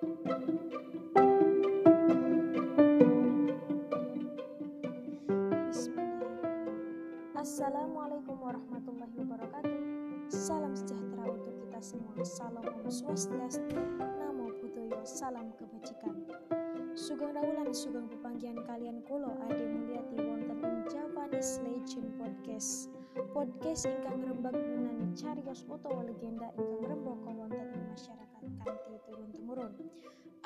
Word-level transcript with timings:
Assalamualaikum 0.00 0.16
warahmatullahi 8.40 9.12
wabarakatuh. 9.12 9.76
Salam 10.32 10.72
sejahtera 10.72 11.28
untuk 11.28 11.52
kita 11.52 11.84
semua. 11.84 12.16
Salam 12.24 12.64
Om 12.64 12.88
Swastiastu, 12.88 13.76
Namo 14.00 14.48
Buddhaya, 14.64 15.04
salam 15.04 15.52
kebajikan. 15.60 16.16
Sugeng 16.96 17.36
rawulan 17.36 17.68
sugeng 17.68 18.08
pepanggihan 18.08 18.56
kalian 18.64 19.04
kulo 19.04 19.36
ade 19.52 19.68
mulyati 19.68 20.16
wonten 20.16 20.64
ing 20.64 20.80
Japanese 20.88 21.60
Legend 21.60 22.08
Podcast. 22.16 22.88
Podcast 23.10 23.90
ingkang 23.90 24.22
rembag 24.22 24.54
menani 24.54 25.10
carios 25.18 25.66
utawa 25.66 26.06
legenda 26.06 26.46
ingkang 26.54 26.94
rembaka 26.94 27.30
wonten 27.34 27.66
ing 27.74 27.84
masyarakat 27.90 28.42
kanthi 28.62 28.94
turun 29.02 29.26
temurun. 29.34 29.72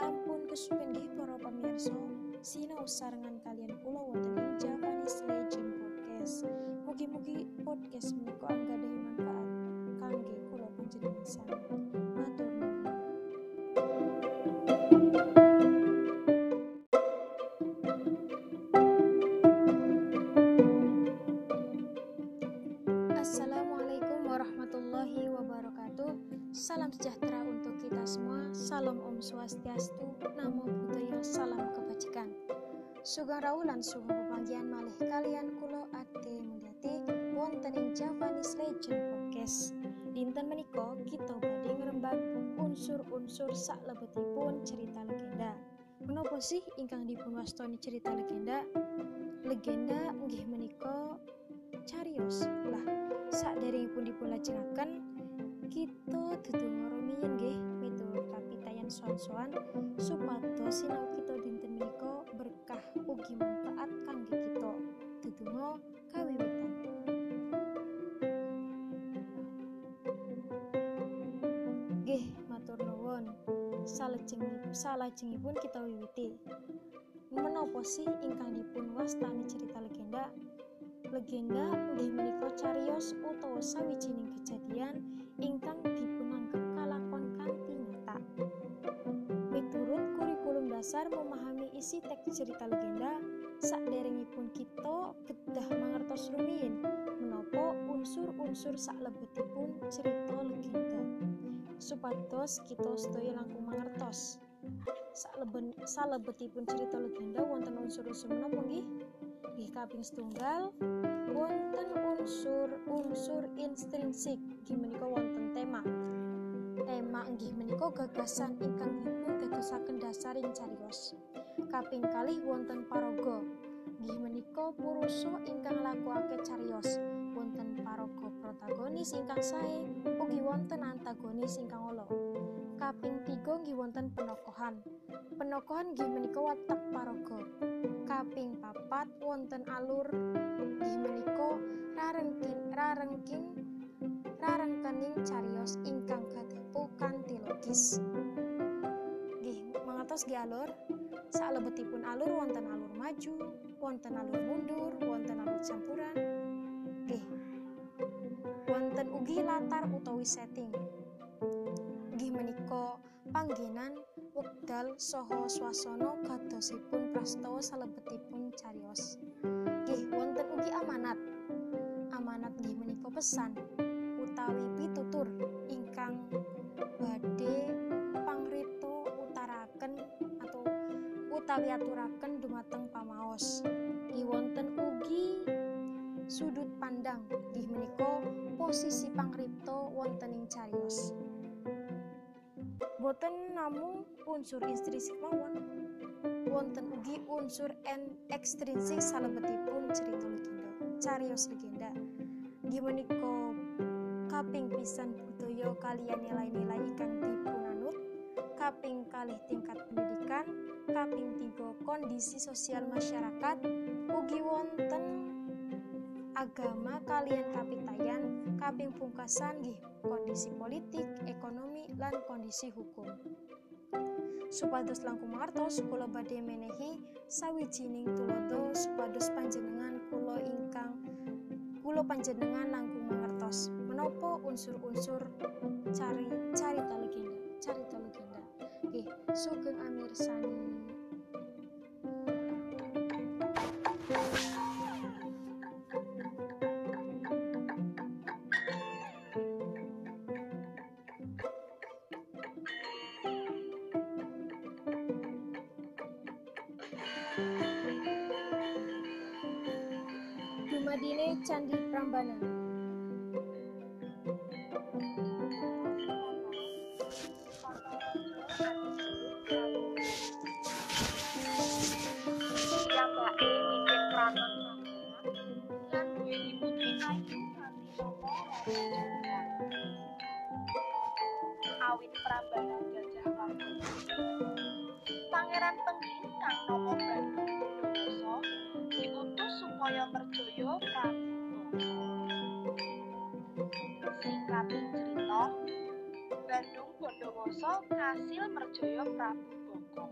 Ampun 0.00 0.48
kesupen 0.48 0.96
para 1.12 1.36
pamirsa, 1.36 1.92
sinau 2.40 2.88
sarengan 2.88 3.36
kalian 3.44 3.76
kulo 3.84 4.16
wonten 4.16 4.32
ing 4.40 4.56
Japanese 4.56 5.20
Legend 5.28 5.68
Podcast. 5.76 6.48
Mugi-mugi 6.88 7.52
podcast 7.60 8.16
menika 8.16 8.48
anggadhahi 8.48 8.96
manfaat 8.96 9.48
kangge 10.00 10.34
kula 10.48 10.68
panjenengan 10.72 11.24
sami. 11.28 12.03
Salam 26.64 26.88
sejahtera 26.96 27.44
untuk 27.44 27.76
kita 27.76 28.08
semua. 28.08 28.40
Salam 28.56 28.96
Om 28.96 29.20
Swastiastu, 29.20 30.16
Namo 30.32 30.64
Buddhaya, 30.64 31.20
salam 31.20 31.60
kebajikan. 31.76 32.32
Sugeng 33.04 33.44
rawulan 33.44 33.84
sugeng 33.84 34.16
pepanggihan 34.24 34.72
malih 34.72 34.96
kalian 34.96 35.60
kulo 35.60 35.84
ade 35.92 36.40
mulyati 36.40 37.04
wonten 37.36 37.68
ing 37.76 37.92
Japanese 37.92 38.56
Legend 38.56 38.96
Podcast. 39.12 39.76
Dinten 40.16 40.48
menika 40.48 40.96
kita 41.04 41.36
badhe 41.36 41.68
ngrembag 41.68 42.16
unsur-unsur 42.56 43.52
saklebetipun 43.52 44.64
cerita 44.64 45.04
legenda. 45.04 45.52
Menapa 46.00 46.40
sih 46.40 46.64
ingkang 46.80 47.04
dipun 47.04 47.36
wastani 47.36 47.76
cerita 47.76 48.08
legenda? 48.08 48.64
Legenda 49.44 50.16
inggih 50.16 50.48
menika 50.48 51.20
carios. 51.84 52.48
Lah, 52.72 52.84
saderengipun 53.28 54.08
dipun 54.08 54.32
lajengaken 54.32 55.13
kita 55.72 56.36
dedonga 56.44 56.92
rumiyin 56.92 57.30
nggih 57.40 57.56
miturut 57.80 58.26
kapitayan 58.28 58.88
sowan-sowan 58.92 59.48
supados 59.96 60.84
sinau 60.84 61.08
kita 61.16 61.40
dinten 61.40 61.80
menika 61.80 62.24
berkah 62.36 62.82
ugi 63.00 63.32
manfaat 63.40 63.90
kangge 64.04 64.36
kita. 64.36 64.72
Dedonga 65.24 65.68
kawiwitan. 66.12 66.70
Nggih, 72.04 72.24
matur 72.52 72.78
nuwun. 72.84 73.32
Salajengipun 73.88 74.72
salajengipun 74.76 75.54
kita 75.64 75.80
wiwiti. 75.80 76.36
Menapa 77.32 77.80
sih 77.80 78.04
ingkang 78.04 78.52
dipun 78.52 78.92
wastani 78.92 79.48
cerita 79.48 79.80
legenda? 79.80 80.28
Legenda 81.14 81.70
inggih 81.94 82.10
menika 82.10 82.50
cariyos 82.58 83.14
utawa 83.22 83.62
sawijining 83.62 84.34
kejadian 84.34 84.98
ingkang 85.38 85.78
dipunanggep 85.86 86.58
kalakon 86.74 87.38
kanthi 87.38 87.70
nyata. 87.86 88.18
Miturut 89.54 90.02
kurikulum 90.18 90.74
dasar 90.74 91.06
memahami 91.06 91.70
isi 91.78 92.02
teks 92.02 92.42
cerita 92.42 92.66
legenda, 92.66 93.22
saderengipun 93.62 94.50
kita 94.58 95.14
kedah 95.22 95.66
mangertos 95.70 96.34
rumiyin 96.34 96.82
menapa 97.22 97.78
unsur-unsur 97.86 98.74
saklebetipun 98.74 99.86
cerita 99.94 100.34
legenda. 100.42 100.98
Supados 101.78 102.58
kita 102.66 102.90
sedaya 102.98 103.38
langkung 103.38 103.62
mangertos. 103.62 104.42
Salebetipun 105.86 106.66
cerita 106.66 106.98
legenda 106.98 107.46
wonten 107.46 107.78
unsur-unsur 107.78 108.34
menapa 108.34 108.66
nggih? 108.66 108.82
Nggih 109.54 109.70
kaping 109.70 110.02
setunggal 110.02 110.74
wonten 111.30 111.88
unsur-unsur 111.94 113.46
intrinsik 113.54 114.42
menika 114.66 115.06
wonten 115.06 115.54
tema. 115.54 115.78
Tema 116.82 117.22
inggih 117.30 117.54
menika 117.54 117.86
gagasan 117.94 118.58
ingkang 118.58 119.06
dipun 119.06 119.46
gagasaken 119.46 120.02
dasaring 120.02 120.50
cariyos. 120.50 121.14
Kaping 121.70 122.02
kalih 122.02 122.42
wonten 122.42 122.82
paraga. 122.90 123.46
Inggih 124.02 124.18
menika 124.18 124.74
purusa 124.74 125.38
ingkang 125.46 125.86
lakuake 125.86 126.34
cariyos. 126.42 126.98
Wonten 127.38 127.78
paraga 127.86 128.26
protagonis 128.42 129.14
ingkang 129.14 129.38
sae, 129.38 129.86
ugi 130.18 130.42
wonten 130.42 130.82
antagonis 130.82 131.62
ingkang. 131.62 131.83
Kaping 132.74 133.22
tiga 133.22 133.54
inggih 133.62 133.78
wonten 133.78 134.10
penokohan. 134.10 134.82
Penokohan 135.38 135.94
inggih 135.94 136.10
menika 136.10 136.40
watak 136.42 136.80
paraga. 136.90 137.40
Kaping 138.02 138.58
papat 138.58 139.08
wonten 139.22 139.62
alur 139.70 140.10
inggih 140.58 140.94
menika 140.98 141.50
rarengking 141.94 142.60
rarengking 142.74 143.46
rarengkening 144.42 145.14
cariyos 145.22 145.78
ingkang 145.86 146.26
katipu 146.34 146.90
kanthi 146.98 147.38
logis. 147.46 148.02
Nggih, 149.38 149.58
mangertos 149.86 150.26
nggih 150.26 150.40
alur? 150.42 150.68
Salebetipun 151.30 152.02
alur 152.02 152.30
wonten 152.42 152.66
alur 152.66 152.92
maju, 152.98 153.34
wonten 153.78 154.12
alur 154.18 154.40
mundur, 154.42 154.92
wonten 155.06 155.36
alur 155.38 155.62
campuran. 155.62 156.16
Nggih. 157.06 157.24
Wonten 158.66 159.06
ugi 159.14 159.38
latar 159.46 159.86
utawi 159.94 160.26
setting. 160.26 160.74
Menika 162.34 162.98
panggenan 163.30 163.94
wekdal 164.34 164.98
saha 164.98 165.46
swasana 165.46 166.18
kadosipun 166.26 167.14
prastawa 167.14 167.62
salebetipun 167.62 168.50
cariyos. 168.58 169.22
Nggih, 169.86 170.10
wonten 170.10 170.42
ugi 170.50 170.74
amanat. 170.74 171.14
Amanat 172.10 172.50
nggih 172.58 172.74
menika 172.74 173.06
pesan 173.14 173.54
utawi 174.18 174.66
pitutur 174.74 175.30
ingkang 175.70 176.26
badhe 176.98 177.70
pangripta 178.26 178.94
utaraken 179.14 180.02
atau 180.42 180.66
utawi 181.30 181.70
aturaken 181.70 182.42
dumateng 182.42 182.90
pamaos. 182.90 183.62
Nggih 184.10 184.26
wonten 184.26 184.74
ugi 184.74 185.38
sudut 186.26 186.66
pandang 186.82 187.22
nggih 187.54 187.70
menika 187.70 188.26
posisi 188.58 189.06
pangripta 189.14 189.86
wonten 189.94 190.34
ing 190.34 190.50
cariyos. 190.50 191.14
Boten 193.04 193.52
namung 193.52 194.08
unsur 194.24 194.64
intrinsik 194.64 195.12
mawon, 195.20 195.60
wonten 196.48 196.88
ugi 196.88 197.20
unsur 197.28 197.68
en 197.84 198.16
ekstrinsik 198.32 198.96
salebetipun 198.96 199.92
cerita 199.92 200.24
legenda, 200.24 200.72
cariyos 201.04 201.52
legenda. 201.52 201.92
Nggih 202.64 202.80
menika 202.80 203.36
kaping 204.32 204.72
pisan 204.72 205.12
budaya 205.20 205.76
kalian 205.84 206.16
nilai-nilai 206.16 206.80
ingkang 206.80 207.12
dipunanut, 207.20 207.96
kaping 208.56 209.04
kalih 209.12 209.36
tingkat 209.52 209.84
pendidikan, 209.92 210.48
kaping 210.88 211.28
tiga 211.36 211.76
kondisi 211.84 212.40
sosial 212.40 212.88
masyarakat, 212.88 213.68
ugi 214.16 214.40
wonten 214.40 215.04
agama 216.34 216.98
kalian 217.06 217.46
kapitayan, 217.54 218.22
kaping 218.58 218.90
pungkasan 218.90 219.62
nggih 219.62 219.78
kondisi 220.02 220.50
politik, 220.58 221.06
ekonomi, 221.30 221.86
lan 221.94 222.14
kondisi 222.26 222.74
hukum. 222.74 223.06
Supados 224.50 225.02
langkung 225.06 225.30
mangertos 225.34 225.82
kula 225.86 226.10
badhe 226.10 226.42
menehi 226.42 226.98
sawijining 227.30 228.10
tulodo 228.14 228.74
supados 228.74 229.30
panjenengan 229.34 229.98
kula 230.10 230.38
ingkang 230.42 230.94
kula 231.82 232.02
panjenengan 232.02 232.70
langkung 232.70 233.06
mangertos 233.06 233.70
menapa 233.86 234.38
unsur-unsur 234.42 235.22
cari 235.94 236.26
carita 236.54 236.94
legenda, 236.98 237.38
carita 237.62 237.96
legenda. 237.98 238.42
Nggih, 238.82 239.06
sugeng 239.34 239.78
amirsani. 239.82 240.83
Madine 260.94 261.34
Candi 261.42 261.74
Prambanan. 261.90 262.38
Awit 281.90 282.14
Prambanan 282.22 282.82
Gajah 282.94 283.26
Pangeran 285.34 285.74
Pengi 285.74 286.12
Kang 286.38 286.58
Nopo 286.70 286.94
Bandung. 286.94 287.73
Sukoyo 289.84 290.04
Merjoyo 290.16 290.80
Prabu 290.80 291.28
singkat 294.24 294.72
cerita 294.72 295.40
Bandung 296.48 296.90
Bondowoso 296.96 297.72
Kasil 297.92 298.44
Merjoyo 298.56 299.04
Prabu 299.12 299.44
Boko. 299.68 300.04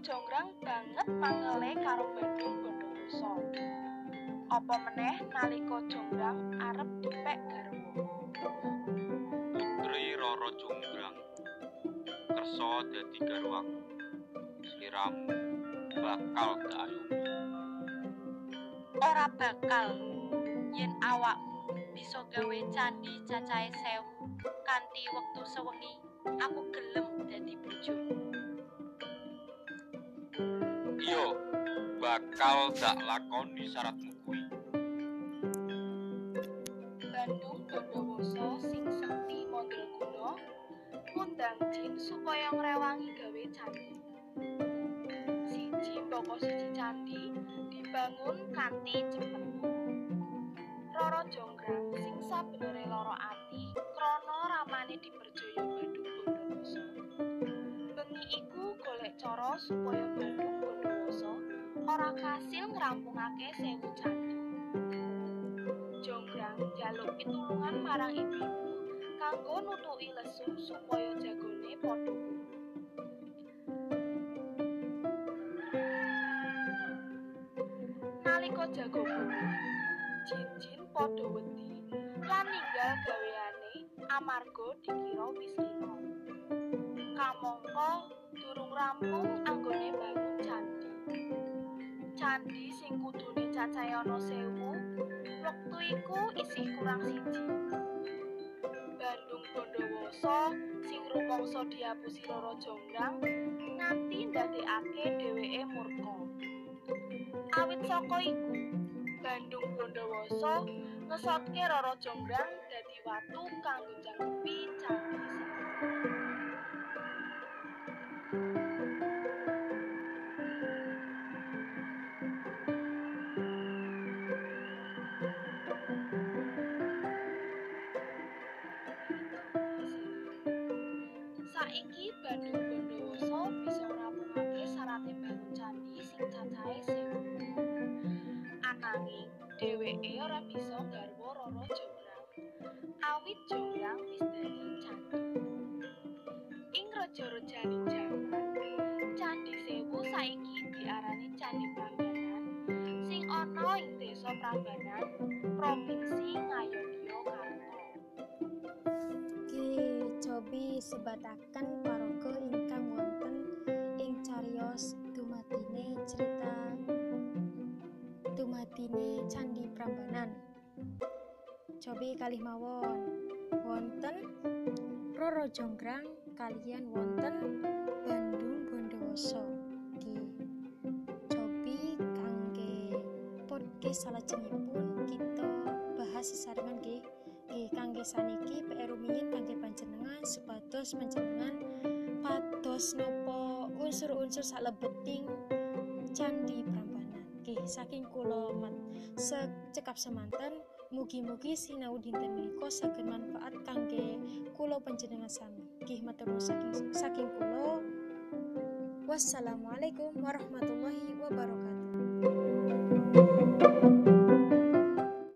Roro 0.00 0.16
Jonggrang 0.16 0.50
banget 0.64 1.08
mangele 1.20 1.76
karo 1.84 2.08
Bandung 2.16 2.56
Bondowoso. 2.64 3.36
Apa 4.48 4.74
meneh 4.88 5.20
nalika 5.28 5.76
Jonggrang 5.92 6.40
arep 6.56 6.88
dipek 7.04 7.36
garwa. 7.52 7.92
Putri 9.52 10.16
Roro 10.16 10.48
Jonggrang 10.56 11.16
kersa 12.32 12.70
dadi 12.88 13.18
garwaku 13.28 13.76
sliramu 14.72 15.36
bakal 15.92 16.50
ayomi 16.80 17.20
Ora 19.04 19.26
bakal 19.36 19.86
yen 20.80 20.96
awakmu 21.04 21.76
bisa 21.92 22.24
gawe 22.32 22.58
candi 22.72 23.20
cacahe 23.28 23.68
sewu 23.84 24.32
kanthi 24.64 25.02
wektu 25.12 25.44
sewengi 25.44 25.92
aku 26.40 26.64
gelem 26.72 27.28
dadi 27.28 27.52
bojomu. 27.60 28.48
Bakal 32.10 32.74
tak 32.74 32.98
lakoni 33.06 33.70
syaratmu 33.70 34.10
kuwi 34.26 34.42
Bandung 37.06 37.62
Bondowoso 37.70 38.58
sing 38.66 38.82
sekti 38.98 39.46
Mandraguna 39.46 40.34
ngundang 41.14 41.58
jin 41.70 41.94
supaya 41.94 42.50
ngrewangi 42.50 43.14
gawe 43.14 43.44
candi. 43.54 43.94
Siji 45.46 46.02
mbaka 46.02 46.34
siji 46.42 46.66
candi 46.74 47.30
dibangun 47.70 48.38
kanthi 48.58 49.06
cepet. 49.14 49.44
Roro 50.90 51.22
Jonggrang 51.30 51.94
sing 51.94 52.14
sabenere 52.26 52.90
lara 52.90 53.14
ati 53.22 53.70
krana 53.94 54.38
ramane 54.50 54.98
diperjaya 54.98 55.62
Bandung 55.62 56.10
Bondowoso. 56.26 56.82
Bengi 57.94 58.22
iku 58.34 58.74
golek 58.82 59.14
cara 59.22 59.54
supaya 59.62 60.09
ora 61.90 62.14
kasil 62.14 62.70
ngrampungake 62.70 63.48
sewu 63.58 63.88
candi. 63.98 64.36
Jonggrang 66.06 66.58
njaluk 66.70 67.10
pitulungan 67.18 67.76
marang 67.82 68.14
ibu-ibu 68.14 68.70
kanggo 69.18 69.56
nutuki 69.66 70.08
lesu 70.14 70.54
supaya 70.54 71.10
jagone 71.18 71.72
padha. 71.82 72.14
Nalika 78.22 78.64
jago 78.70 79.02
jin-jin 80.30 80.82
padha 80.94 81.24
wedi 81.34 81.74
lan 82.22 82.46
ninggal 82.54 82.92
gaweane 83.02 83.72
amarga 84.14 84.66
dikira 84.86 85.26
wis. 85.34 85.58
Kamangka 87.18 87.90
durung 88.38 88.72
rampung 88.78 89.26
candi. 89.42 89.59
Candi 92.30 92.70
sing 92.70 92.94
kudune 93.02 93.50
cacahe 93.50 93.90
ana 93.90 94.14
sewu 94.22 94.70
Wektu 95.42 95.78
iku 95.82 96.18
isih 96.38 96.78
kurang 96.78 97.02
siji. 97.02 97.42
Bandung 99.02 99.44
Bondowoso 99.50 100.38
sing 100.86 101.02
rumangsa 101.10 101.66
diapusi 101.66 102.22
Roro 102.30 102.54
Jonggrang 102.62 103.18
nganti 103.74 104.18
ndadekake 104.30 105.04
dheweke 105.18 105.62
murka. 105.74 106.14
Awit 107.58 107.82
saka 107.90 108.16
iku, 108.22 108.54
Bandung 109.26 109.66
Bondowoso 109.74 110.54
ngesotke 111.10 111.62
Roro 111.66 111.98
Jonggrang 111.98 112.52
dadi 112.70 112.96
watu 113.02 113.42
kanggo 113.58 113.94
jangkepi 114.06 114.56
candi 114.78 115.19
Saiki 131.70 132.10
Bandung 132.26 132.66
Bondowoso 132.66 133.46
bisa 133.62 133.86
ngrampungake 133.86 134.66
syaraté 134.74 135.14
bangun 135.22 135.54
candi 135.54 136.02
sing 136.02 136.26
cacahe 136.34 136.82
sewu. 136.82 137.22
Ananging 138.66 139.30
dheweke 139.54 140.18
ora 140.18 140.42
bisa 140.50 140.82
garwa 140.90 141.30
Roro 141.30 141.62
Jonggrang. 141.70 142.26
Awit 143.06 143.38
Jonggrang 143.46 144.02
wis 144.02 144.18
dadi 144.18 144.82
candi. 144.82 145.22
Ing 146.74 146.86
raja-rajaning 146.90 147.84
jaman, 147.86 148.46
Candi 149.14 149.54
Sewu 149.62 150.02
saiki 150.10 150.74
diarani 150.74 151.28
Candi 151.38 151.66
Prambanan 151.78 152.42
sing 153.06 153.22
ana 153.30 153.78
ing 153.78 153.94
Desa 154.02 154.34
Prambanan, 154.42 155.06
Provinsi 155.54 156.34
Ngayogyakarta. 156.34 157.09
Cobi 160.80 160.96
sebataken 160.96 161.84
paraga 161.84 162.32
ingkang 162.40 162.96
wonten 162.96 163.34
ing 164.00 164.16
cariyos 164.24 164.96
dumatine 165.12 165.92
cerita 166.08 166.72
dumatine 168.32 169.20
Candi 169.28 169.68
Prambanan. 169.76 170.32
Cobi 171.84 172.16
kalih 172.16 172.40
mawon 172.40 172.96
wonten 173.60 174.24
Roro 175.20 175.52
Jonggrang 175.52 176.08
kalian 176.32 176.88
wonten 176.88 177.60
Bandung 178.08 178.64
Bondowoso. 178.72 179.44
Ki 180.00 180.16
cobi 181.28 182.00
kangge 182.00 182.96
podcast 183.44 184.08
salajengipun 184.08 185.04
kita 185.04 185.44
bahas 186.00 186.24
sesarengan 186.24 186.80
nggih 186.80 187.04
Nggih 187.50 187.66
kangge 187.74 188.06
saniki 188.06 188.62
PR 188.62 188.94
rumiyin 188.94 189.26
kangge 189.34 189.58
panjenengan 189.58 190.22
supados 190.22 190.94
panjenengan 190.94 191.54
pados 192.22 192.94
nopo 192.94 193.66
unsur-unsur 193.82 194.46
salebeting 194.46 195.26
Candi 196.14 196.62
Prambanan. 196.62 197.26
Nggih 197.42 197.58
saking 197.66 198.06
kula 198.06 198.54
mat 198.54 198.70
secekap 199.18 199.98
semanten 199.98 200.62
mugi-mugi 200.94 201.58
sinau 201.58 201.98
dinten 201.98 202.38
menika 202.38 202.70
saged 202.70 203.02
manfaat 203.02 203.58
kangge 203.66 204.22
kula 204.54 204.78
panjenengan 204.78 205.26
sami. 205.26 205.66
Nggih 205.82 206.06
matur 206.06 206.30
saking 206.38 206.94
saking 206.94 207.26
kula. 207.34 207.82
Wassalamualaikum 209.10 210.14
warahmatullahi 210.22 211.18
wabarakatuh. 211.18 211.69